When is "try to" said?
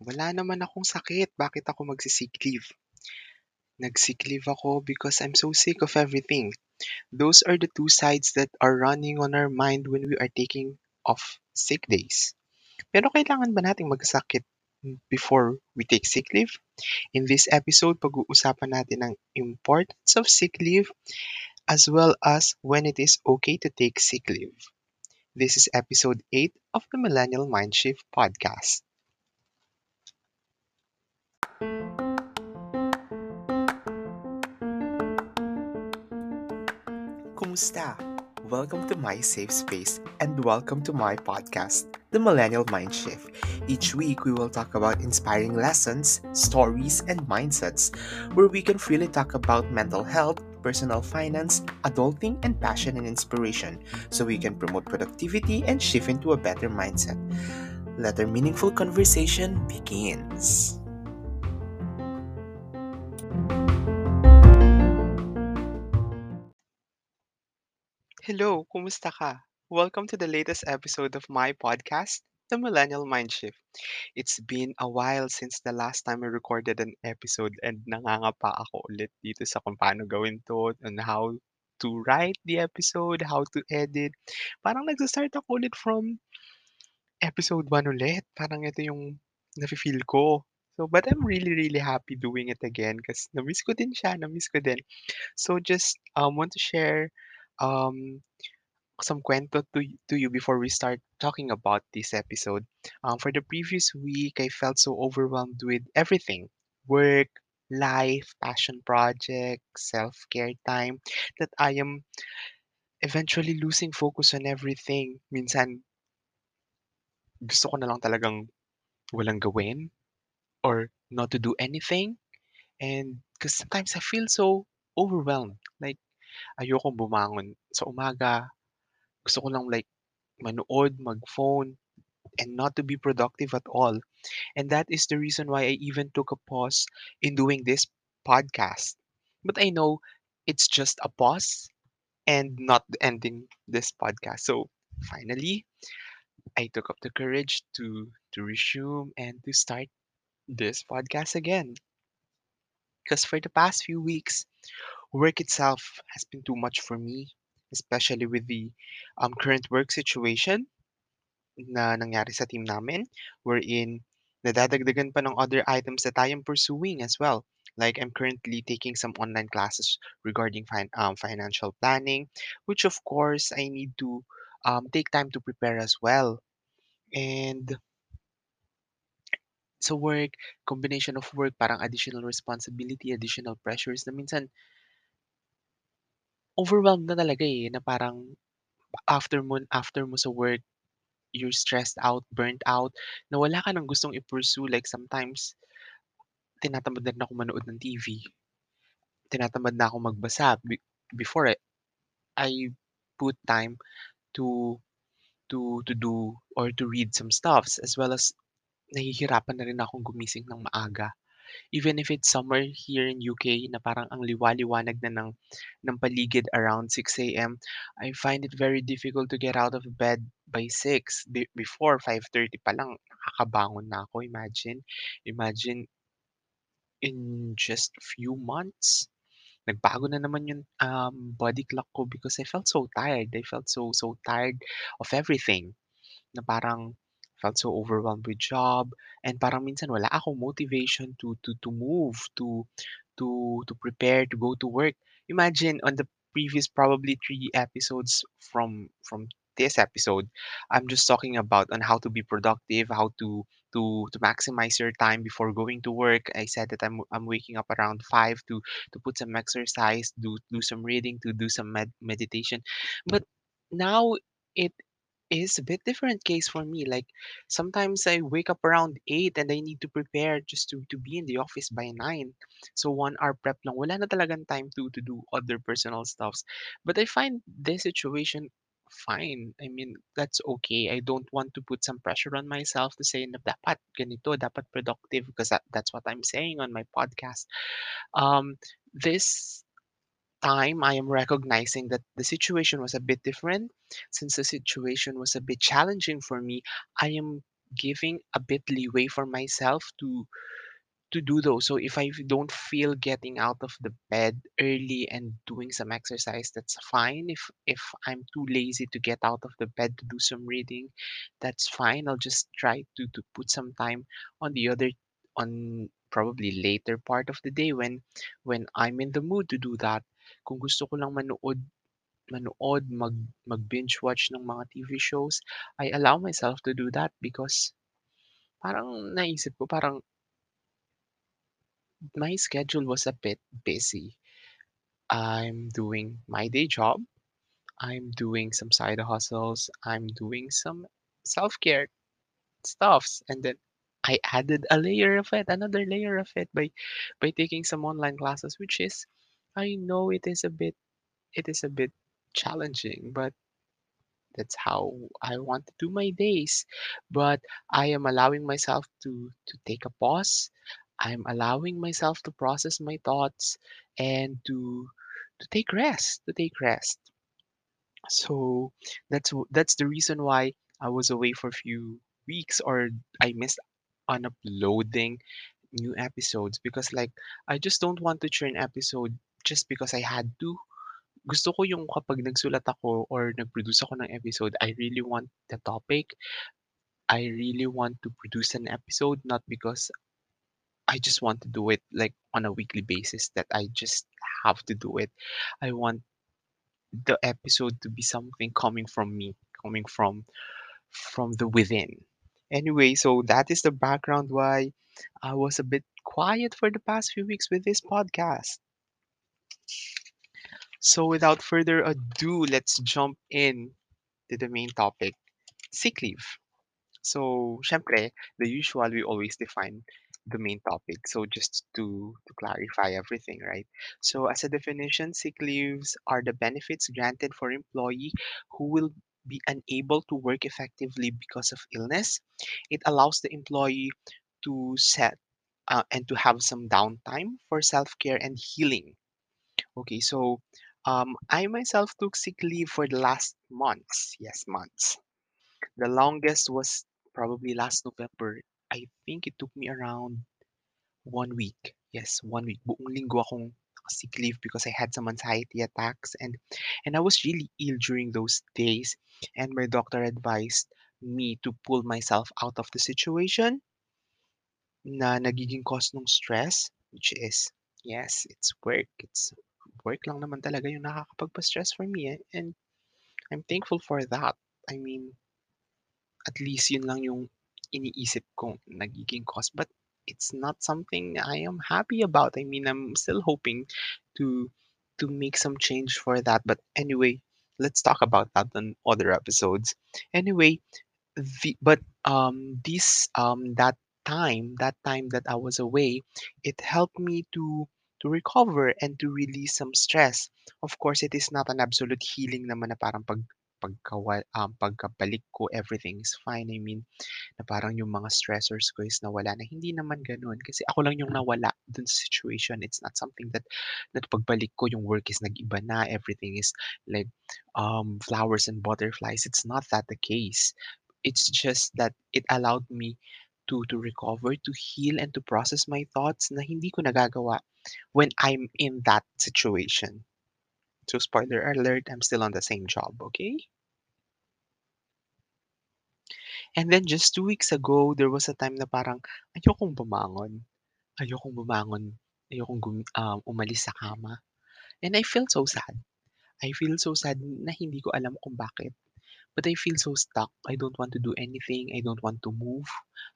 312.56-313.06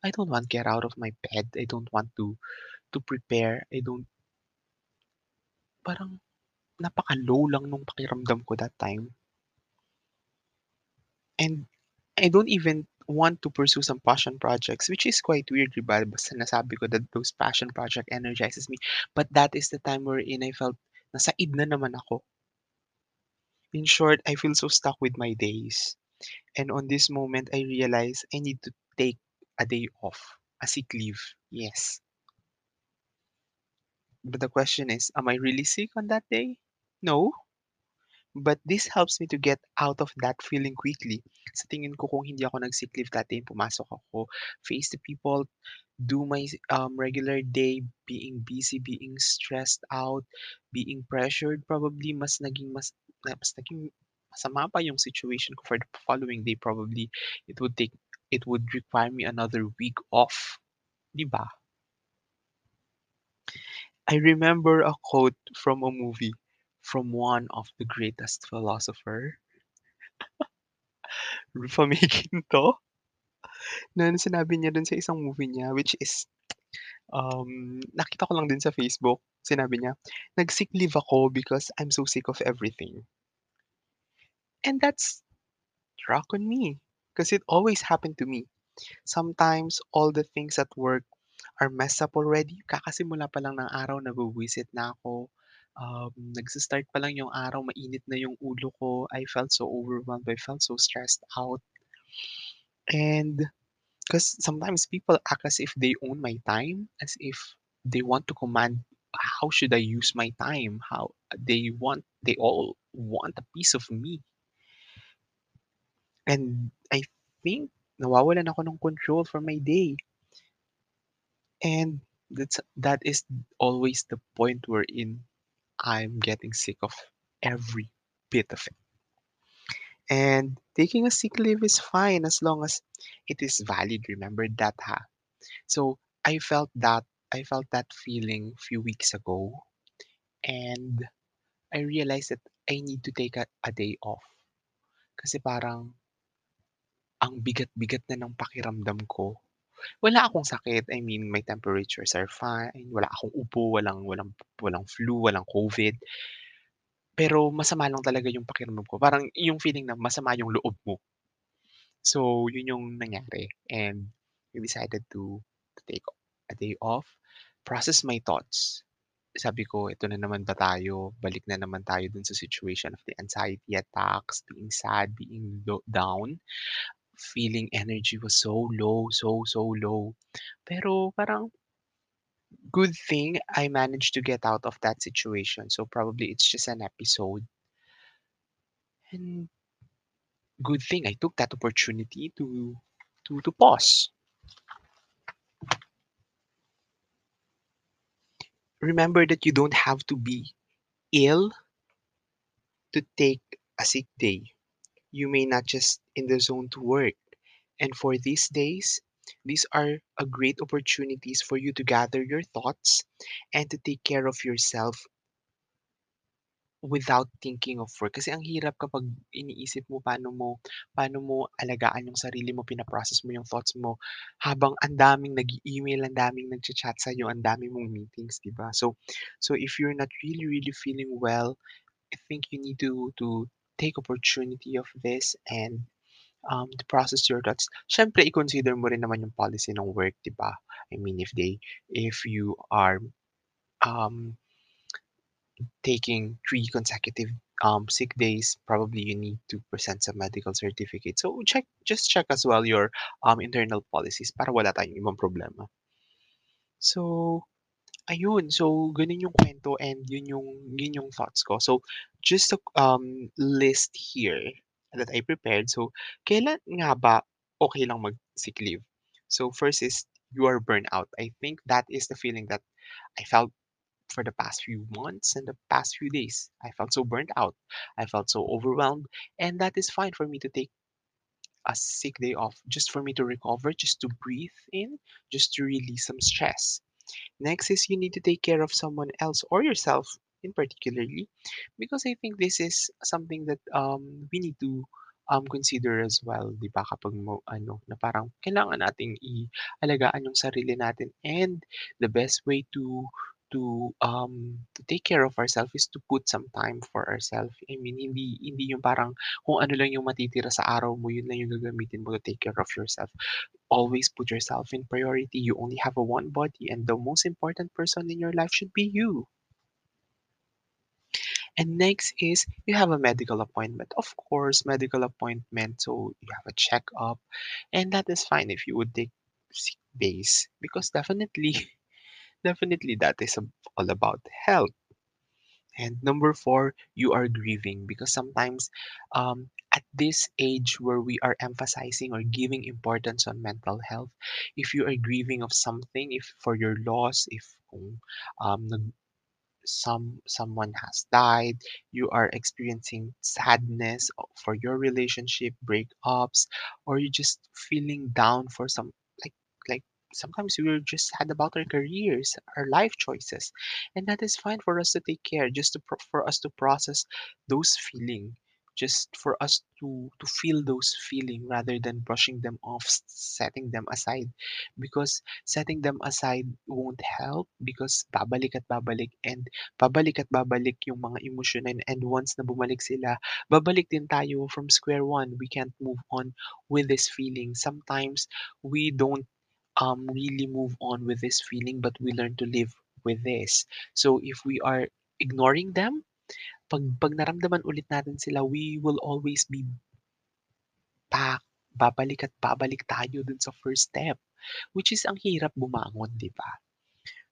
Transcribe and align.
I 0.03 0.11
don't 0.11 0.31
want 0.31 0.49
to 0.49 0.55
get 0.57 0.67
out 0.67 0.85
of 0.85 0.97
my 0.97 1.13
bed. 1.31 1.51
I 1.59 1.67
don't 1.69 1.91
want 1.93 2.15
to 2.17 2.39
to 2.95 2.99
prepare. 3.01 3.67
I 3.75 3.83
don't 3.83 4.07
parang 5.85 6.23
napaka-low 6.81 7.51
lang 7.53 7.69
nung 7.69 7.85
pakiramdam 7.85 8.43
ko 8.47 8.57
that 8.57 8.73
time. 8.81 9.13
And 11.39 11.67
I 12.17 12.31
don't 12.31 12.49
even 12.49 12.87
want 13.07 13.43
to 13.43 13.51
pursue 13.51 13.83
some 13.83 14.01
passion 14.01 14.39
projects, 14.39 14.89
which 14.89 15.05
is 15.05 15.21
quite 15.21 15.45
weird, 15.51 15.75
di 15.75 15.83
ba? 15.83 16.07
Basta 16.07 16.35
nasabi 16.39 16.79
ko 16.79 16.87
that 16.89 17.05
those 17.13 17.35
passion 17.37 17.69
project 17.75 18.09
energizes 18.11 18.71
me. 18.71 18.79
But 19.13 19.29
that 19.35 19.53
is 19.53 19.69
the 19.69 19.83
time 19.83 20.07
wherein 20.07 20.41
I 20.41 20.55
felt 20.57 20.79
nasa 21.13 21.37
id 21.37 21.53
na 21.53 21.69
naman 21.69 21.93
ako. 21.95 22.25
In 23.75 23.85
short, 23.85 24.23
I 24.25 24.39
feel 24.39 24.55
so 24.55 24.71
stuck 24.71 24.97
with 25.03 25.19
my 25.19 25.35
days. 25.35 25.99
And 26.57 26.71
on 26.71 26.89
this 26.89 27.11
moment, 27.11 27.51
I 27.53 27.63
realize 27.63 28.25
I 28.35 28.41
need 28.41 28.63
to 28.63 28.73
take 28.99 29.19
a 29.59 29.67
day 29.67 29.89
off, 30.03 30.21
a 30.63 30.67
sick 30.67 30.93
leave. 30.95 31.21
Yes. 31.51 32.01
But 34.25 34.41
the 34.41 34.49
question 34.49 34.91
is, 34.91 35.11
am 35.17 35.29
I 35.29 35.37
really 35.37 35.65
sick 35.65 35.91
on 35.97 36.09
that 36.09 36.25
day? 36.31 36.59
No, 37.01 37.33
But 38.37 38.61
this 38.65 38.87
helps 38.87 39.21
me 39.21 39.27
to 39.29 39.39
get 39.39 39.61
out 39.79 40.01
of 40.01 40.11
that 40.19 40.43
feeling 40.43 40.75
quickly. 40.75 41.23
Sa 41.55 41.67
tingin 41.71 41.95
ko 41.99 42.07
kung 42.11 42.27
hindi 42.27 42.43
ako 42.47 42.59
nag-sick 42.63 42.91
leave 42.99 43.11
that 43.15 43.31
day, 43.31 43.43
pumasok 43.43 43.87
ako, 43.87 44.27
face 44.67 44.91
the 44.91 44.99
people, 45.03 45.47
do 45.99 46.27
my 46.27 46.47
um, 46.71 46.99
regular 46.99 47.43
day, 47.43 47.83
being 48.07 48.43
busy, 48.43 48.79
being 48.83 49.15
stressed 49.19 49.83
out, 49.95 50.27
being 50.75 51.07
pressured, 51.07 51.63
probably 51.67 52.11
mas 52.15 52.43
naging 52.43 52.75
mas, 52.75 52.91
mas 53.23 53.55
naging 53.55 53.91
masama 54.35 54.67
pa 54.67 54.83
yung 54.83 54.99
situation 54.99 55.55
ko 55.55 55.63
for 55.65 55.79
the 55.79 55.87
following 56.07 56.43
day. 56.43 56.59
Probably 56.59 57.09
it 57.47 57.63
would 57.63 57.79
take, 57.79 57.95
it 58.35 58.43
would 58.47 58.67
require 58.75 59.11
me 59.11 59.25
another 59.25 59.71
week 59.79 59.97
off. 60.11 60.59
Di 61.15 61.25
ba? 61.25 61.47
I 64.11 64.17
remember 64.17 64.83
a 64.83 64.93
quote 65.03 65.39
from 65.57 65.83
a 65.83 65.91
movie 65.91 66.35
from 66.83 67.11
one 67.13 67.49
of 67.51 67.67
the 67.79 67.87
greatest 67.87 68.47
philosopher, 68.49 69.39
Rufus 71.55 72.05
Ginto, 72.13 72.75
na 73.97 74.13
sinabi 74.21 74.61
niya 74.61 74.75
dun 74.75 74.85
sa 74.85 74.99
isang 75.01 75.25
movie 75.25 75.49
niya, 75.49 75.73
which 75.73 75.97
is, 76.05 76.27
um, 77.13 77.81
nakita 77.97 78.29
ko 78.29 78.37
lang 78.37 78.49
din 78.51 78.61
sa 78.61 78.75
Facebook. 78.75 79.25
Sinabi 79.45 79.81
niya, 79.81 79.97
nag-sick 80.37 80.69
leave 80.77 80.97
ako 80.97 81.29
because 81.33 81.73
I'm 81.81 81.93
so 81.93 82.05
sick 82.05 82.29
of 82.29 82.41
everything. 82.45 83.05
And 84.65 84.81
that's 84.81 85.23
struck 85.99 86.27
on 86.35 86.49
me 86.49 86.79
because 87.13 87.33
it 87.33 87.43
always 87.49 87.83
happened 87.83 88.19
to 88.19 88.27
me. 88.27 88.47
Sometimes 89.05 89.79
all 89.93 90.13
the 90.13 90.25
things 90.35 90.59
at 90.59 90.69
work 90.77 91.05
are 91.61 91.71
messed 91.71 92.03
up 92.03 92.17
already. 92.17 92.59
Kakasimula 92.69 93.31
pa 93.33 93.41
lang 93.41 93.57
ng 93.61 93.71
araw, 93.71 94.01
nabuwisit 94.03 94.67
na 94.75 94.93
ako. 94.97 95.31
Um, 95.75 96.11
nagsa-start 96.35 96.87
pa 96.93 96.99
lang 97.03 97.17
yung 97.19 97.31
araw, 97.35 97.63
mainit 97.63 98.03
na 98.07 98.19
yung 98.19 98.37
ulo 98.43 98.71
ko. 98.79 99.07
I 99.13 99.27
felt 99.31 99.53
so 99.53 99.67
overwhelmed. 99.67 100.27
I 100.29 100.39
felt 100.39 100.63
so 100.63 100.77
stressed 100.79 101.23
out. 101.39 101.63
And 102.91 103.41
because 104.05 104.37
sometimes 104.45 104.87
people 104.87 105.19
act 105.31 105.43
as 105.45 105.59
if 105.59 105.73
they 105.77 105.95
own 106.05 106.21
my 106.21 106.37
time, 106.47 106.89
as 107.03 107.15
if 107.19 107.39
they 107.85 108.03
want 108.03 108.27
to 108.29 108.35
command 108.35 108.85
how 109.15 109.49
should 109.51 109.73
I 109.73 109.83
use 109.83 110.13
my 110.15 110.31
time, 110.43 110.81
how 110.91 111.15
they 111.39 111.71
want, 111.79 112.05
they 112.23 112.35
all 112.39 112.77
want 112.93 113.39
a 113.39 113.47
piece 113.55 113.75
of 113.75 113.87
me. 113.91 114.21
And 116.27 116.73
I 116.93 117.03
think 117.45 117.71
nawawalan 118.01 118.49
ako 118.49 118.65
ng 118.65 118.79
control 118.81 119.25
for 119.25 119.41
my 119.41 119.61
day. 119.61 119.97
And 121.63 122.01
that's 122.31 122.61
that 122.77 123.01
is 123.05 123.25
always 123.61 124.05
the 124.09 124.21
point 124.37 124.65
wherein 124.67 125.25
I'm 125.81 126.19
getting 126.19 126.53
sick 126.53 126.77
of 126.83 126.93
every 127.43 127.91
bit 128.31 128.53
of 128.53 128.61
it. 128.67 128.77
And 130.11 130.61
taking 130.77 131.07
a 131.07 131.11
sick 131.15 131.39
leave 131.39 131.65
is 131.65 131.81
fine 131.81 132.25
as 132.25 132.41
long 132.43 132.65
as 132.65 132.81
it 133.29 133.41
is 133.41 133.65
valid. 133.65 134.05
Remember 134.09 134.45
that, 134.61 134.75
ha? 134.81 135.01
So 135.67 135.99
I 136.25 136.39
felt 136.39 136.71
that 136.77 137.05
I 137.33 137.43
felt 137.45 137.67
that 137.73 137.89
feeling 137.93 138.53
a 138.53 138.61
few 138.61 138.81
weeks 138.81 139.15
ago, 139.15 139.65
and 140.45 141.01
I 141.73 141.81
realized 141.89 142.31
that 142.31 142.45
I 142.69 142.81
need 142.85 143.03
to 143.05 143.13
take 143.13 143.37
a, 143.37 143.47
a 143.65 143.73
day 143.73 143.97
off. 144.05 144.23
Kasi 145.17 145.41
parang 145.41 145.95
ang 147.25 147.41
bigat-bigat 147.41 148.05
na 148.13 148.25
ng 148.25 148.37
pakiramdam 148.37 149.01
ko. 149.09 149.41
Wala 150.01 150.29
akong 150.29 150.47
sakit. 150.47 150.89
I 150.93 151.01
mean, 151.01 151.29
my 151.29 151.45
temperatures 151.45 152.17
are 152.17 152.29
fine. 152.29 152.89
Wala 152.93 153.09
akong 153.09 153.33
ubo, 153.37 153.77
walang 153.77 154.05
walang 154.05 154.33
walang 154.61 154.87
flu, 154.89 155.25
walang 155.25 155.45
COVID. 155.49 155.97
Pero 157.15 157.55
masama 157.55 157.87
lang 157.87 158.03
talaga 158.03 158.27
yung 158.33 158.47
pakiramdam 158.49 158.87
ko. 158.89 158.99
Parang 158.99 159.29
yung 159.39 159.63
feeling 159.63 159.87
na 159.87 159.95
masama 159.95 160.35
yung 160.35 160.51
loob 160.51 160.75
mo. 160.83 160.99
So, 162.05 162.51
yun 162.53 162.69
yung 162.69 162.85
nangyari. 163.01 163.49
And 163.71 164.13
we 164.53 164.61
decided 164.61 165.07
to, 165.15 165.41
to 165.41 165.83
take 165.89 166.05
a 166.51 166.55
day 166.59 166.77
off, 166.83 167.07
process 167.65 168.05
my 168.05 168.21
thoughts. 168.21 168.85
Sabi 169.35 169.67
ko, 169.67 169.91
ito 169.91 170.07
na 170.07 170.21
naman 170.21 170.47
ba 170.47 170.55
tayo? 170.55 171.17
Balik 171.19 171.49
na 171.51 171.59
naman 171.59 171.83
tayo 171.83 172.07
dun 172.13 172.23
sa 172.23 172.37
situation 172.37 172.95
of 172.95 173.03
the 173.09 173.15
anxiety 173.19 173.75
attacks, 173.75 174.47
being 174.47 174.71
sad, 174.71 175.11
being 175.17 175.65
low, 175.67 175.83
down. 175.91 176.39
Feeling 177.19 177.69
energy 177.73 178.19
was 178.19 178.41
so 178.41 178.69
low, 178.79 179.09
so, 179.11 179.43
so 179.47 179.75
low. 179.83 180.15
Pero 180.67 181.13
parang 181.17 181.51
good 182.73 182.95
thing 183.09 183.39
I 183.55 183.69
managed 183.69 184.15
to 184.15 184.23
get 184.23 184.45
out 184.45 184.65
of 184.65 184.79
that 184.83 185.03
situation. 185.03 185.71
So 185.71 185.87
probably 185.87 186.27
it's 186.31 186.51
just 186.51 186.69
an 186.69 186.83
episode. 186.83 187.47
And 189.13 189.49
good 190.63 190.83
thing 190.89 191.07
I 191.07 191.15
took 191.21 191.37
that 191.37 191.53
opportunity 191.55 192.33
to 192.39 192.75
to 193.29 193.41
to 193.43 193.53
pause. 193.53 194.11
Remember 198.81 199.27
that 199.27 199.47
you 199.47 199.53
don't 199.53 199.75
have 199.75 200.05
to 200.09 200.17
be 200.17 200.53
ill 201.13 201.51
to 202.93 203.03
take 203.17 203.43
a 203.81 203.85
sick 203.85 204.07
day. 204.19 204.54
You 205.15 205.31
may 205.31 205.47
not 205.47 205.63
just 205.65 206.03
in 206.19 206.27
the 206.27 206.43
zone 206.43 206.67
to 206.75 206.83
work. 206.83 207.15
And 207.79 207.95
for 207.95 208.19
these 208.19 208.51
days, 208.51 208.99
these 209.47 209.65
are 209.71 210.03
a 210.19 210.27
great 210.27 210.59
opportunities 210.61 211.41
for 211.41 211.57
you 211.57 211.73
to 211.79 211.85
gather 211.87 212.23
your 212.23 212.43
thoughts 212.43 213.03
and 213.55 213.71
to 213.71 213.79
take 213.79 214.03
care 214.03 214.27
of 214.27 214.43
yourself 214.45 214.99
without 216.85 217.29
thinking 217.41 217.81
of 217.81 217.89
work. 218.01 218.13
Kasi 218.13 218.29
ang 218.29 218.45
hirap 218.45 218.77
kapag 218.77 219.09
iniisip 219.33 219.89
mo 219.89 220.05
paano 220.05 220.29
mo 220.35 220.61
paano 220.93 221.23
mo 221.25 221.49
alagaan 221.57 222.13
yung 222.13 222.21
sarili 222.21 222.53
mo, 222.53 222.61
pina-process 222.67 223.25
mo 223.25 223.33
yung 223.33 223.49
thoughts 223.49 223.73
mo 223.79 223.97
habang 224.45 224.77
ang 224.85 224.93
daming 224.99 225.33
nag-e-email, 225.33 226.05
ang 226.05 226.13
daming 226.13 226.53
nagcha-chat 226.53 227.01
sa'yo, 227.01 227.33
ang 227.33 227.41
dami 227.41 227.73
mong 227.73 227.89
meetings, 227.89 228.37
'di 228.45 228.53
ba? 228.53 228.69
So 228.77 229.01
so 229.41 229.57
if 229.57 229.81
you're 229.81 229.97
not 229.97 230.13
really, 230.21 230.45
really 230.45 230.75
feeling 230.77 231.09
well, 231.17 231.57
I 232.13 232.19
think 232.29 232.53
you 232.53 232.61
need 232.61 232.77
to 232.85 233.13
to 233.21 233.49
take 233.79 233.99
opportunity 233.99 234.77
of 234.77 234.87
this 235.03 235.37
and 235.49 235.85
um, 236.51 236.69
to 236.79 236.85
process 236.87 237.29
your 237.29 237.41
thoughts. 237.43 237.69
Siyempre 237.91 238.25
i-consider 238.27 238.77
mo 238.77 238.89
rin 238.89 239.03
naman 239.03 239.25
yung 239.25 239.35
policy 239.37 239.73
ng 239.73 239.95
work, 239.95 240.15
'di 240.23 240.33
ba? 240.37 240.53
I 240.93 240.97
mean 241.01 241.19
if 241.19 241.33
they 241.33 241.59
if 241.91 242.25
you 242.29 242.57
are 242.71 243.01
um 243.85 244.37
taking 245.83 246.39
three 246.49 246.67
consecutive 246.67 247.31
um, 247.63 247.87
sick 247.89 248.15
days, 248.17 248.57
probably 248.67 249.03
you 249.03 249.17
need 249.17 249.39
to 249.49 249.63
present 249.71 250.03
some 250.03 250.19
medical 250.19 250.53
certificate. 250.55 251.19
So 251.19 251.41
check, 251.47 251.65
just 251.85 252.11
check 252.11 252.27
as 252.31 252.45
well 252.45 252.67
your 252.67 252.91
um, 253.23 253.41
internal 253.41 253.85
policies 253.93 254.33
para 254.33 254.53
wala 254.53 254.73
tayong 254.73 254.99
ibang 254.99 255.17
problema. 255.17 255.71
So, 256.79 257.45
ayun. 258.11 258.53
So, 258.53 258.93
ganun 258.93 259.25
yung 259.25 259.33
kwento 259.33 259.81
and 259.81 260.05
yun 260.05 260.27
yung, 260.27 260.47
yun 260.77 260.93
yung 260.93 261.11
thoughts 261.15 261.41
ko. 261.43 261.57
So, 261.57 261.81
just 262.25 262.53
a 262.53 262.59
um, 262.77 263.31
list 263.39 263.91
here 263.95 264.43
that 264.95 265.11
I 265.15 265.21
prepared. 265.21 265.71
So, 265.71 265.93
kailan 266.27 266.59
nga 266.67 266.95
ba 266.97 267.23
okay 267.61 267.85
lang 267.87 268.03
mag-sick 268.03 268.61
leave? 268.61 268.83
So, 269.29 269.51
first 269.53 269.83
is 269.83 270.07
you 270.33 270.47
are 270.47 270.61
burnout. 270.61 271.09
I 271.19 271.31
think 271.41 271.61
that 271.67 271.85
is 271.91 272.09
the 272.09 272.17
feeling 272.17 272.47
that 272.49 272.63
I 273.19 273.25
felt 273.25 273.53
for 274.11 274.25
the 274.25 274.33
past 274.33 274.63
few 274.65 274.87
months 274.97 275.37
and 275.37 275.47
the 275.47 275.57
past 275.71 275.97
few 275.99 276.11
days. 276.11 276.51
I 276.63 276.71
felt 276.73 276.93
so 276.95 277.05
burnt 277.05 277.31
out. 277.37 277.55
I 277.99 278.07
felt 278.07 278.31
so 278.31 278.47
overwhelmed. 278.47 279.07
And 279.39 279.61
that 279.61 279.77
is 279.77 279.91
fine 279.91 280.13
for 280.13 280.27
me 280.27 280.39
to 280.41 280.49
take 280.49 280.71
a 281.67 281.75
sick 281.75 282.17
day 282.21 282.35
off 282.35 282.57
just 282.69 282.91
for 282.91 283.03
me 283.03 283.13
to 283.15 283.25
recover, 283.25 283.73
just 283.73 284.01
to 284.01 284.09
breathe 284.23 284.59
in, 284.73 284.99
just 285.33 285.53
to 285.55 285.65
release 285.65 286.07
some 286.07 286.21
stress. 286.21 286.81
Next 287.41 287.71
is 287.71 287.89
you 287.91 287.97
need 287.99 288.15
to 288.15 288.21
take 288.21 288.43
care 288.43 288.63
of 288.63 288.73
someone 288.73 289.11
else 289.21 289.45
or 289.51 289.63
yourself 289.63 290.09
in 290.45 290.53
particularly 290.53 291.27
because 291.81 292.05
I 292.07 292.15
think 292.21 292.37
this 292.39 292.61
is 292.61 292.91
something 293.03 293.47
that 293.49 293.61
um, 293.73 294.29
we 294.31 294.39
need 294.41 294.57
to 294.61 294.85
um, 295.31 295.45
consider 295.49 296.01
as 296.05 296.21
well, 296.25 296.53
'di 296.53 296.69
ba? 296.73 296.85
Kapag 296.85 297.15
mo, 297.17 297.41
ano, 297.49 297.81
na 297.89 297.97
parang 297.97 298.29
kailangan 298.45 298.85
nating 298.85 299.17
i-alagaan 299.21 300.27
yung 300.29 300.37
sarili 300.37 300.77
natin 300.77 301.11
and 301.25 301.65
the 302.01 302.11
best 302.13 302.45
way 302.45 302.65
to 302.77 303.09
to 303.53 303.95
um 304.03 304.59
to 304.75 304.83
take 304.91 305.05
care 305.05 305.23
of 305.23 305.37
ourselves 305.39 305.71
is 305.79 305.87
to 305.87 306.03
put 306.11 306.27
some 306.27 306.45
time 306.57 306.81
for 306.91 307.07
ourselves. 307.07 307.55
I 307.71 307.79
mean, 307.79 307.97
hindi 308.01 308.37
hindi 308.43 308.73
yung 308.75 308.83
parang 308.83 309.15
kung 309.47 309.63
ano 309.63 309.79
lang 309.79 309.95
yung 309.95 310.09
matitira 310.09 310.51
sa 310.51 310.67
araw 310.67 310.99
mo, 310.99 311.09
yun 311.13 311.29
lang 311.31 311.39
yung 311.45 311.55
gagamitin 311.55 312.03
mo 312.03 312.13
to 312.17 312.21
take 312.25 312.41
care 312.43 312.57
of 312.57 312.69
yourself. 312.75 313.09
Always 313.71 314.11
put 314.11 314.33
yourself 314.35 314.73
in 314.75 314.89
priority. 314.89 315.39
You 315.39 315.55
only 315.61 315.79
have 315.85 315.95
a 315.97 316.05
one 316.05 316.35
body 316.35 316.73
and 316.73 316.85
the 316.89 316.99
most 316.99 317.25
important 317.29 317.71
person 317.79 318.11
in 318.11 318.19
your 318.19 318.35
life 318.35 318.51
should 318.53 318.73
be 318.75 318.91
you. 318.91 319.29
And 321.59 321.79
next 321.79 322.15
is 322.21 322.47
you 322.67 322.75
have 322.77 322.91
a 322.91 322.99
medical 322.99 323.41
appointment. 323.41 323.93
Of 323.97 324.15
course, 324.17 324.65
medical 324.67 325.03
appointment, 325.03 325.83
so 325.83 326.13
you 326.21 326.29
have 326.35 326.47
a 326.47 326.53
checkup, 326.55 327.19
and 327.73 327.93
that 327.93 328.07
is 328.09 328.25
fine 328.25 328.51
if 328.51 328.67
you 328.67 328.77
would 328.77 328.95
take 328.95 329.11
sick 329.53 329.79
days 330.01 330.49
because 330.61 330.91
definitely, 330.91 331.57
definitely 332.45 332.97
that 333.01 333.17
is 333.21 333.39
all 333.77 333.91
about 333.91 334.21
health. 334.47 334.75
And 335.79 336.03
number 336.03 336.33
four, 336.35 336.75
you 336.95 337.13
are 337.13 337.29
grieving 337.29 337.87
because 337.87 338.13
sometimes 338.13 338.71
um, 339.15 339.51
at 339.73 339.85
this 339.93 340.29
age 340.39 340.81
where 340.81 341.01
we 341.01 341.19
are 341.23 341.37
emphasizing 341.41 342.13
or 342.13 342.23
giving 342.23 342.65
importance 342.65 343.27
on 343.27 343.43
mental 343.43 343.81
health, 343.87 344.11
if 344.57 344.75
you 344.75 344.87
are 344.87 344.97
grieving 344.97 345.43
of 345.43 345.53
something, 345.53 346.13
if 346.13 346.35
for 346.39 346.55
your 346.57 346.77
loss, 346.87 347.27
if 347.31 347.45
um, 348.41 348.93
some 349.67 350.21
someone 350.27 350.73
has 350.83 351.07
died, 351.13 351.57
you 351.93 352.09
are 352.11 352.31
experiencing 352.33 353.15
sadness 353.21 354.11
for 354.45 354.55
your 354.63 354.79
relationship, 354.79 355.55
breakups, 355.65 356.47
or 356.87 356.99
you're 356.99 357.11
just 357.13 357.41
feeling 357.69 358.09
down 358.15 358.49
for 358.49 358.69
some 358.69 358.93
like 359.25 359.33
like 359.69 359.83
sometimes 360.15 360.57
we're 360.59 360.81
just 360.81 361.09
sad 361.19 361.31
about 361.31 361.57
our 361.57 361.65
careers, 361.65 362.35
our 362.57 362.67
life 362.69 362.93
choices, 362.99 363.53
and 363.97 364.07
that 364.07 364.23
is 364.23 364.37
fine 364.37 364.59
for 364.65 364.79
us 364.81 364.93
to 364.93 365.01
take 365.01 365.23
care, 365.25 365.51
just 365.51 365.73
to 365.75 365.81
pro- 365.87 365.99
for 366.11 366.27
us 366.29 366.39
to 366.41 366.51
process 366.59 367.07
those 367.49 367.75
feeling, 367.77 368.37
just 368.77 369.09
for 369.17 369.37
us 369.43 369.63
to 369.81 370.11
to 370.21 370.27
feel 370.27 370.63
those 370.63 370.95
feeling 371.09 371.47
rather 371.49 371.79
than 371.83 372.01
brushing 372.01 372.41
them 372.41 372.59
off, 372.63 372.85
setting 373.07 373.71
them 373.71 373.85
aside, 373.91 374.31
because 374.79 375.23
setting 375.45 375.81
them 375.81 375.99
aside 376.05 376.47
won't 376.67 377.01
help 377.03 377.49
because 377.63 378.05
babalik 378.15 378.55
at 378.55 378.67
babalik 378.69 379.11
and 379.25 379.49
babalik 379.81 380.19
at 380.19 380.29
babalik 380.31 380.77
yung 380.87 381.01
mga 381.01 381.19
emosyon 381.27 381.65
and, 381.71 381.81
and 381.89 382.03
once 382.05 382.35
na 382.39 382.45
bumalik 382.45 382.83
sila, 382.83 383.17
babalik 383.51 383.89
din 383.91 384.07
tayo 384.09 384.47
from 384.51 384.71
square 384.71 385.05
one. 385.05 385.35
We 385.39 385.49
can't 385.49 385.75
move 385.81 385.99
on 386.11 386.35
with 386.69 386.89
this 386.89 387.09
feeling. 387.11 387.55
Sometimes 387.55 388.27
we 388.63 388.91
don't 388.91 389.27
um 389.81 390.07
really 390.11 390.47
move 390.47 390.75
on 390.81 391.07
with 391.07 391.21
this 391.21 391.43
feeling, 391.51 391.81
but 391.81 391.95
we 392.01 392.13
learn 392.15 392.35
to 392.39 392.47
live 392.47 392.73
with 393.05 393.23
this. 393.25 393.67
So 393.95 394.21
if 394.23 394.43
we 394.45 394.61
are 394.63 394.87
ignoring 395.21 395.73
them, 395.75 396.05
pag, 396.69 396.83
pag 397.01 397.13
naramdaman 397.15 397.63
ulit 397.65 397.87
natin 397.91 398.19
sila, 398.19 398.43
we 398.45 398.81
will 398.81 398.99
always 399.03 399.45
be 399.47 399.65
back. 401.11 401.41
Babalik 401.75 402.23
at 402.23 402.35
babalik 402.39 402.87
tayo 402.87 403.27
dun 403.27 403.43
sa 403.43 403.51
first 403.59 403.91
step, 403.91 404.15
which 404.79 404.95
is 404.95 405.03
ang 405.03 405.19
hirap 405.19 405.51
bumangon, 405.59 406.15
di 406.15 406.31
ba? 406.31 406.63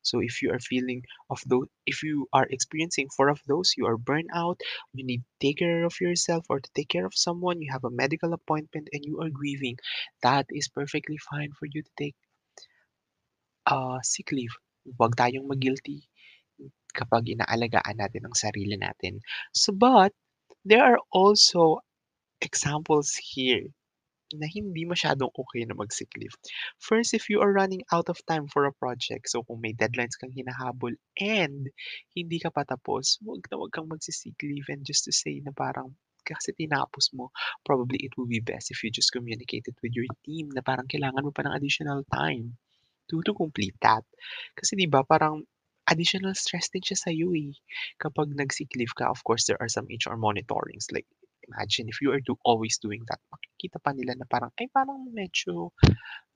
So 0.02 0.18
if 0.18 0.42
you 0.42 0.50
are 0.50 0.58
feeling 0.58 1.06
of 1.30 1.38
those, 1.46 1.70
if 1.86 2.02
you 2.02 2.26
are 2.34 2.46
experiencing 2.50 3.06
four 3.14 3.30
of 3.30 3.38
those, 3.46 3.78
you 3.78 3.86
are 3.86 3.96
burnout, 3.96 4.58
you 4.92 5.06
need 5.06 5.22
to 5.22 5.32
take 5.38 5.62
care 5.62 5.86
of 5.86 5.94
yourself 6.02 6.42
or 6.50 6.58
to 6.58 6.70
take 6.74 6.90
care 6.90 7.06
of 7.06 7.14
someone, 7.14 7.62
you 7.62 7.70
have 7.70 7.86
a 7.86 7.94
medical 7.94 8.34
appointment 8.34 8.90
and 8.92 9.06
you 9.06 9.22
are 9.22 9.30
grieving, 9.30 9.78
that 10.26 10.46
is 10.50 10.66
perfectly 10.66 11.18
fine 11.22 11.54
for 11.54 11.70
you 11.70 11.86
to 11.86 11.92
take 11.94 12.18
uh, 13.70 14.02
sick 14.02 14.34
leave. 14.34 14.50
Huwag 14.82 15.14
tayong 15.14 15.46
mag-guilty 15.46 16.10
kapag 16.94 17.28
inaalagaan 17.32 17.98
natin 17.98 18.28
ang 18.28 18.36
sarili 18.36 18.76
natin. 18.78 19.20
So, 19.52 19.72
but 19.72 20.12
there 20.64 20.84
are 20.84 21.00
also 21.10 21.82
examples 22.40 23.16
here 23.18 23.70
na 24.32 24.48
hindi 24.48 24.88
masyadong 24.88 25.28
okay 25.36 25.68
na 25.68 25.76
mag-sick 25.76 26.08
leave. 26.16 26.32
First, 26.80 27.12
if 27.12 27.28
you 27.28 27.44
are 27.44 27.52
running 27.52 27.84
out 27.92 28.08
of 28.08 28.20
time 28.24 28.48
for 28.48 28.64
a 28.64 28.72
project, 28.72 29.28
so 29.28 29.44
kung 29.44 29.60
may 29.60 29.76
deadlines 29.76 30.16
kang 30.16 30.32
hinahabol 30.32 30.96
and 31.20 31.68
hindi 32.16 32.40
ka 32.40 32.48
pa 32.48 32.64
tapos, 32.64 33.20
huwag 33.20 33.44
na 33.52 33.60
huwag 33.60 33.72
kang 33.76 33.88
magsi-sick 33.92 34.36
leave 34.40 34.68
and 34.72 34.88
just 34.88 35.04
to 35.04 35.12
say 35.12 35.40
na 35.44 35.52
parang 35.52 35.92
kasi 36.22 36.54
tinapos 36.54 37.10
mo, 37.12 37.34
probably 37.66 37.98
it 38.00 38.14
will 38.14 38.30
be 38.30 38.38
best 38.38 38.70
if 38.70 38.80
you 38.86 38.90
just 38.94 39.10
communicate 39.10 39.66
it 39.66 39.76
with 39.82 39.92
your 39.92 40.06
team 40.22 40.48
na 40.54 40.62
parang 40.62 40.86
kailangan 40.86 41.26
mo 41.26 41.34
pa 41.34 41.42
ng 41.44 41.54
additional 41.58 42.06
time 42.08 42.54
to, 43.10 43.20
to 43.26 43.34
complete 43.34 43.74
that. 43.82 44.06
Kasi 44.54 44.78
'di 44.78 44.86
ba 44.86 45.02
parang 45.02 45.42
additional 45.90 46.34
stress 46.36 46.68
din 46.72 46.82
siya 46.84 46.98
sa'yo, 46.98 47.32
eh. 47.36 47.52
Kapag 48.00 48.32
nag-sick 48.34 48.70
leave 48.78 48.94
ka, 48.96 49.08
of 49.10 49.20
course, 49.26 49.46
there 49.48 49.58
are 49.60 49.70
some 49.70 49.86
HR 49.90 50.16
monitorings. 50.20 50.88
Like, 50.94 51.06
imagine 51.48 51.88
if 51.90 51.98
you 52.02 52.12
are 52.14 52.22
do 52.22 52.38
always 52.46 52.78
doing 52.78 53.02
that, 53.10 53.18
makikita 53.32 53.82
pa 53.82 53.90
nila 53.96 54.14
na 54.18 54.26
parang, 54.30 54.52
ay 54.60 54.70
parang 54.70 55.10
medyo 55.10 55.74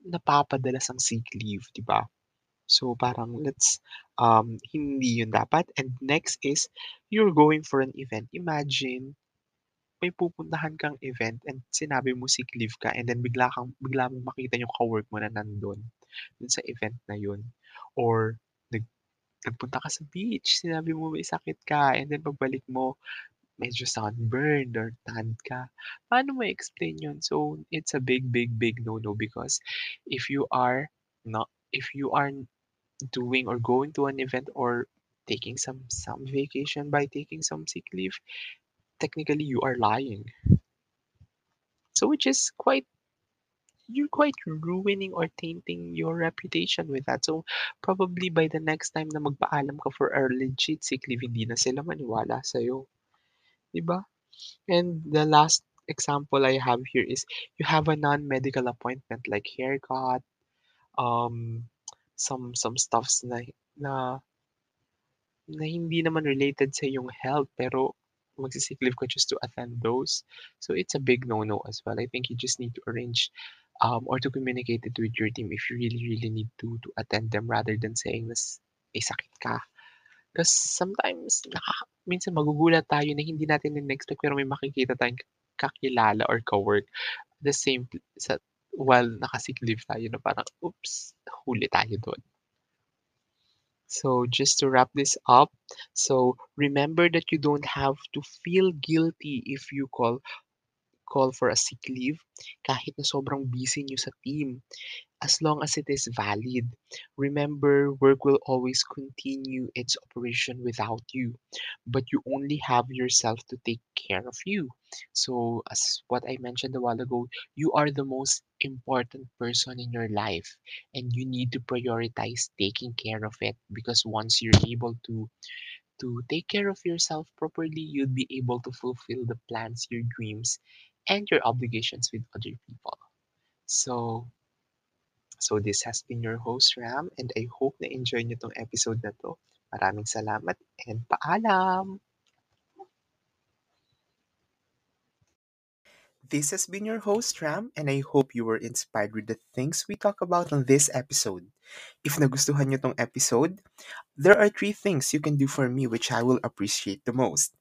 napapadalas 0.05 0.89
ang 0.91 0.99
sick 1.01 1.25
leave, 1.35 1.63
'di 1.73 1.83
ba? 1.85 2.05
So 2.67 2.95
parang 2.99 3.39
let's 3.43 3.79
um 4.19 4.57
hindi 4.73 5.21
yun 5.23 5.31
dapat. 5.33 5.69
And 5.79 5.95
next 6.03 6.39
is 6.43 6.67
you're 7.11 7.33
going 7.35 7.63
for 7.67 7.79
an 7.83 7.93
event. 7.95 8.29
Imagine 8.35 9.15
may 10.03 10.11
pupuntahan 10.13 10.77
kang 10.77 10.97
event 11.01 11.41
and 11.49 11.63
sinabi 11.73 12.13
mo 12.13 12.29
sick 12.29 12.49
leave 12.57 12.75
ka 12.81 12.93
and 12.93 13.09
then 13.09 13.23
bigla 13.25 13.49
kang 13.55 13.73
bigla 13.81 14.09
mong 14.13 14.27
makita 14.29 14.59
yung 14.61 14.71
ka-work 14.77 15.07
mo 15.09 15.17
na 15.21 15.31
nandun, 15.33 15.81
dun 16.39 16.51
sa 16.51 16.61
event 16.67 16.97
na 17.09 17.17
yun. 17.17 17.41
Or 17.97 18.37
nagpunta 19.45 19.83
ka 19.83 19.89
sa 19.89 20.03
beach, 20.09 20.57
sinabi 20.57 20.95
mo 20.95 21.13
may 21.13 21.25
sakit 21.25 21.61
ka 21.67 21.93
and 21.93 22.09
then 22.09 22.23
pagbalik 22.25 22.65
mo 22.69 22.97
medyo 23.57 23.89
sunburned 23.89 24.77
or 24.77 24.93
tanned 25.05 25.37
ka. 25.41 25.69
Paano 26.09 26.37
mo 26.37 26.41
i-explain 26.45 27.01
yun? 27.01 27.21
So, 27.25 27.57
it's 27.73 27.97
a 27.97 28.01
big, 28.01 28.29
big, 28.29 28.57
big 28.57 28.85
no-no 28.85 29.17
because 29.17 29.59
if 30.05 30.29
you 30.29 30.45
are 30.53 30.89
not 31.25 31.49
if 31.73 31.91
you 31.93 32.13
are 32.15 32.31
doing 33.11 33.47
or 33.47 33.59
going 33.59 33.91
to 33.93 34.07
an 34.07 34.19
event 34.19 34.47
or 34.55 34.87
taking 35.27 35.57
some 35.57 35.83
some 35.91 36.23
vacation 36.25 36.89
by 36.89 37.05
taking 37.11 37.43
some 37.43 37.67
sick 37.67 37.83
leave, 37.93 38.15
technically 38.99 39.43
you 39.43 39.61
are 39.61 39.75
lying. 39.75 40.23
So 41.97 42.07
which 42.07 42.25
is 42.25 42.53
quite 42.57 42.85
you're 43.87 44.11
quite 44.11 44.35
ruining 44.45 45.13
or 45.13 45.27
tainting 45.39 45.95
your 45.95 46.15
reputation 46.15 46.87
with 46.87 47.05
that. 47.05 47.23
So 47.25 47.43
probably 47.81 48.29
by 48.29 48.47
the 48.51 48.59
next 48.59 48.91
time 48.91 49.07
na 49.11 49.19
magpaalam 49.23 49.79
ka 49.79 49.89
for 49.95 50.11
a 50.11 50.27
legit 50.27 50.83
sick 50.83 51.07
leave, 51.07 51.23
hindi 51.23 51.47
na 51.47 51.55
sila 51.55 51.83
maniwala 51.83 52.43
sa'yo. 52.43 52.87
'Di 53.71 53.81
ba? 53.83 54.03
And 54.67 55.03
the 55.07 55.25
last 55.25 55.63
example 55.87 56.45
I 56.45 56.59
have 56.59 56.83
here 56.91 57.05
is 57.07 57.23
you 57.57 57.65
have 57.65 57.87
a 57.87 57.95
non-medical 57.95 58.67
appointment 58.67 59.23
like 59.27 59.47
haircut, 59.57 60.21
um, 60.99 61.65
some 62.15 62.55
some 62.55 62.75
stuffs 62.77 63.23
na 63.23 63.39
na 63.79 64.19
na 65.47 65.63
hindi 65.63 66.03
naman 66.03 66.27
related 66.27 66.75
sa 66.75 66.83
iyong 66.91 67.07
health 67.23 67.47
pero 67.55 67.95
magsi-sick 68.37 68.77
leave 68.81 68.99
ka 68.99 69.07
just 69.09 69.29
to 69.29 69.37
attend 69.41 69.81
those. 69.81 70.21
So 70.59 70.77
it's 70.77 70.93
a 70.93 71.01
big 71.01 71.25
no-no 71.25 71.61
as 71.65 71.81
well. 71.85 71.97
I 71.97 72.05
think 72.05 72.29
you 72.29 72.37
just 72.37 72.59
need 72.59 72.75
to 72.75 72.83
arrange 72.85 73.31
um, 73.81 74.03
or 74.05 74.19
to 74.19 74.29
communicate 74.29 74.83
it 74.83 74.95
with 74.97 75.13
your 75.19 75.29
team 75.29 75.49
if 75.51 75.69
you 75.69 75.77
really, 75.77 76.01
really 76.09 76.29
need 76.29 76.49
to 76.59 76.79
to 76.83 76.89
attend 76.97 77.31
them 77.31 77.47
rather 77.47 77.77
than 77.79 77.95
saying 77.95 78.27
na 78.27 78.35
may 78.95 79.01
sakit 79.03 79.33
ka. 79.43 79.59
Because 80.33 80.51
sometimes, 80.51 81.41
naka, 81.53 81.75
minsan 82.09 82.37
magugulat 82.37 82.85
tayo 82.89 83.09
na 83.13 83.23
hindi 83.25 83.45
natin 83.45 83.77
in-expect 83.77 84.21
pero 84.21 84.37
may 84.37 84.47
makikita 84.47 84.97
tayong 84.97 85.19
kakilala 85.57 86.21
or 86.29 86.41
ka-work 86.45 86.85
the 87.41 87.53
same 87.53 87.89
sa 88.21 88.37
while 88.77 89.09
naka-sick 89.09 89.57
leave 89.65 89.81
tayo 89.89 90.05
na 90.09 90.21
parang, 90.21 90.45
oops, 90.61 91.17
huli 91.45 91.65
tayo 91.69 91.97
doon. 91.97 92.21
So 93.87 94.27
just 94.29 94.59
to 94.59 94.69
wrap 94.69 94.91
this 94.93 95.17
up, 95.25 95.49
so 95.95 96.35
remember 96.59 97.09
that 97.09 97.31
you 97.31 97.39
don't 97.39 97.65
have 97.65 97.95
to 98.13 98.21
feel 98.43 98.75
guilty 98.83 99.41
if 99.47 99.71
you 99.71 99.87
call 99.87 100.19
call 101.07 101.31
for 101.31 101.49
a 101.49 101.55
sick 101.57 101.81
leave 101.89 102.19
kahit 102.67 102.93
na 102.99 103.05
sobrang 103.07 103.47
busy 103.49 103.81
niyo 103.87 103.97
sa 103.99 104.11
team 104.25 104.61
as 105.21 105.41
long 105.41 105.61
as 105.63 105.77
it 105.77 105.85
is 105.89 106.07
valid. 106.13 106.69
Remember, 107.17 107.93
work 107.93 108.23
will 108.25 108.39
always 108.45 108.83
continue 108.83 109.69
its 109.75 109.97
operation 110.05 110.61
without 110.63 111.01
you, 111.13 111.35
but 111.87 112.05
you 112.11 112.21
only 112.27 112.57
have 112.65 112.85
yourself 112.89 113.39
to 113.49 113.57
take 113.65 113.81
care 113.95 114.25
of 114.27 114.37
you. 114.45 114.69
So, 115.13 115.63
as 115.71 116.01
what 116.07 116.23
I 116.29 116.37
mentioned 116.39 116.75
a 116.75 116.81
while 116.81 116.99
ago, 117.01 117.27
you 117.55 117.71
are 117.73 117.91
the 117.91 118.05
most 118.05 118.43
important 118.61 119.27
person 119.39 119.79
in 119.79 119.91
your 119.91 120.09
life, 120.09 120.55
and 120.93 121.11
you 121.13 121.25
need 121.25 121.51
to 121.53 121.59
prioritize 121.61 122.49
taking 122.59 122.93
care 122.93 123.23
of 123.25 123.35
it 123.41 123.57
because 123.73 124.03
once 124.05 124.41
you're 124.41 124.61
able 124.65 124.95
to 125.07 125.29
to 125.99 126.21
take 126.29 126.47
care 126.47 126.69
of 126.69 126.79
yourself 126.85 127.27
properly, 127.37 127.81
you'll 127.81 128.07
be 128.13 128.27
able 128.31 128.59
to 128.61 128.71
fulfill 128.71 129.25
the 129.25 129.37
plans, 129.49 129.87
your 129.89 130.03
dreams, 130.17 130.59
and 131.09 131.27
your 131.31 131.41
obligations 131.43 132.09
with 132.13 132.23
other 132.35 132.55
people. 132.67 132.97
So, 133.65 134.27
So 135.39 135.59
this 135.59 135.83
has 135.83 136.03
been 136.03 136.21
your 136.23 136.37
host 136.37 136.77
Ram 136.77 137.09
and 137.17 137.31
I 137.37 137.47
hope 137.59 137.77
na 137.79 137.87
enjoy 137.93 138.25
niyo 138.25 138.37
tong 138.41 138.55
episode 138.57 138.99
na 139.05 139.13
'to. 139.13 139.37
Maraming 139.69 140.07
salamat 140.09 140.57
and 140.89 141.05
paalam! 141.05 142.01
This 146.27 146.51
has 146.51 146.65
been 146.67 146.85
your 146.85 146.99
host 146.99 147.41
Ram 147.41 147.71
and 147.75 147.89
I 147.89 148.01
hope 148.01 148.35
you 148.35 148.43
were 148.45 148.57
inspired 148.57 149.13
with 149.13 149.27
the 149.27 149.39
things 149.55 149.85
we 149.87 149.95
talk 149.95 150.21
about 150.21 150.51
on 150.51 150.65
this 150.65 150.89
episode. 150.93 151.47
If 152.03 152.17
nagustuhan 152.19 152.67
niyo 152.71 152.81
tong 152.83 152.97
episode, 152.99 153.61
there 154.17 154.35
are 154.37 154.49
three 154.51 154.73
things 154.73 155.13
you 155.13 155.19
can 155.23 155.37
do 155.37 155.47
for 155.47 155.69
me 155.69 155.87
which 155.87 156.11
I 156.11 156.23
will 156.23 156.39
appreciate 156.43 157.05
the 157.05 157.15
most. 157.15 157.55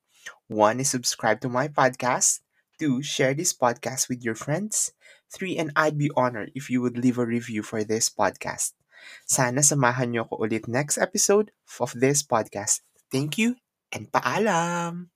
One 0.48 0.80
is 0.82 0.90
subscribe 0.90 1.42
to 1.42 1.50
my 1.50 1.68
podcast. 1.70 2.45
Two, 2.76 3.00
share 3.00 3.32
this 3.32 3.56
podcast 3.56 4.08
with 4.08 4.20
your 4.20 4.36
friends. 4.36 4.92
Three, 5.32 5.56
and 5.56 5.72
I'd 5.74 5.96
be 5.96 6.12
honored 6.14 6.52
if 6.54 6.68
you 6.68 6.84
would 6.84 7.00
leave 7.00 7.16
a 7.16 7.24
review 7.24 7.64
for 7.64 7.82
this 7.84 8.12
podcast. 8.12 8.76
Sana 9.24 9.64
samahan 9.64 10.12
niyo 10.12 10.28
ako 10.28 10.44
ulit 10.44 10.68
next 10.68 11.00
episode 11.00 11.56
of 11.80 11.96
this 11.96 12.20
podcast. 12.20 12.84
Thank 13.08 13.40
you 13.40 13.56
and 13.92 14.12
paalam! 14.12 15.08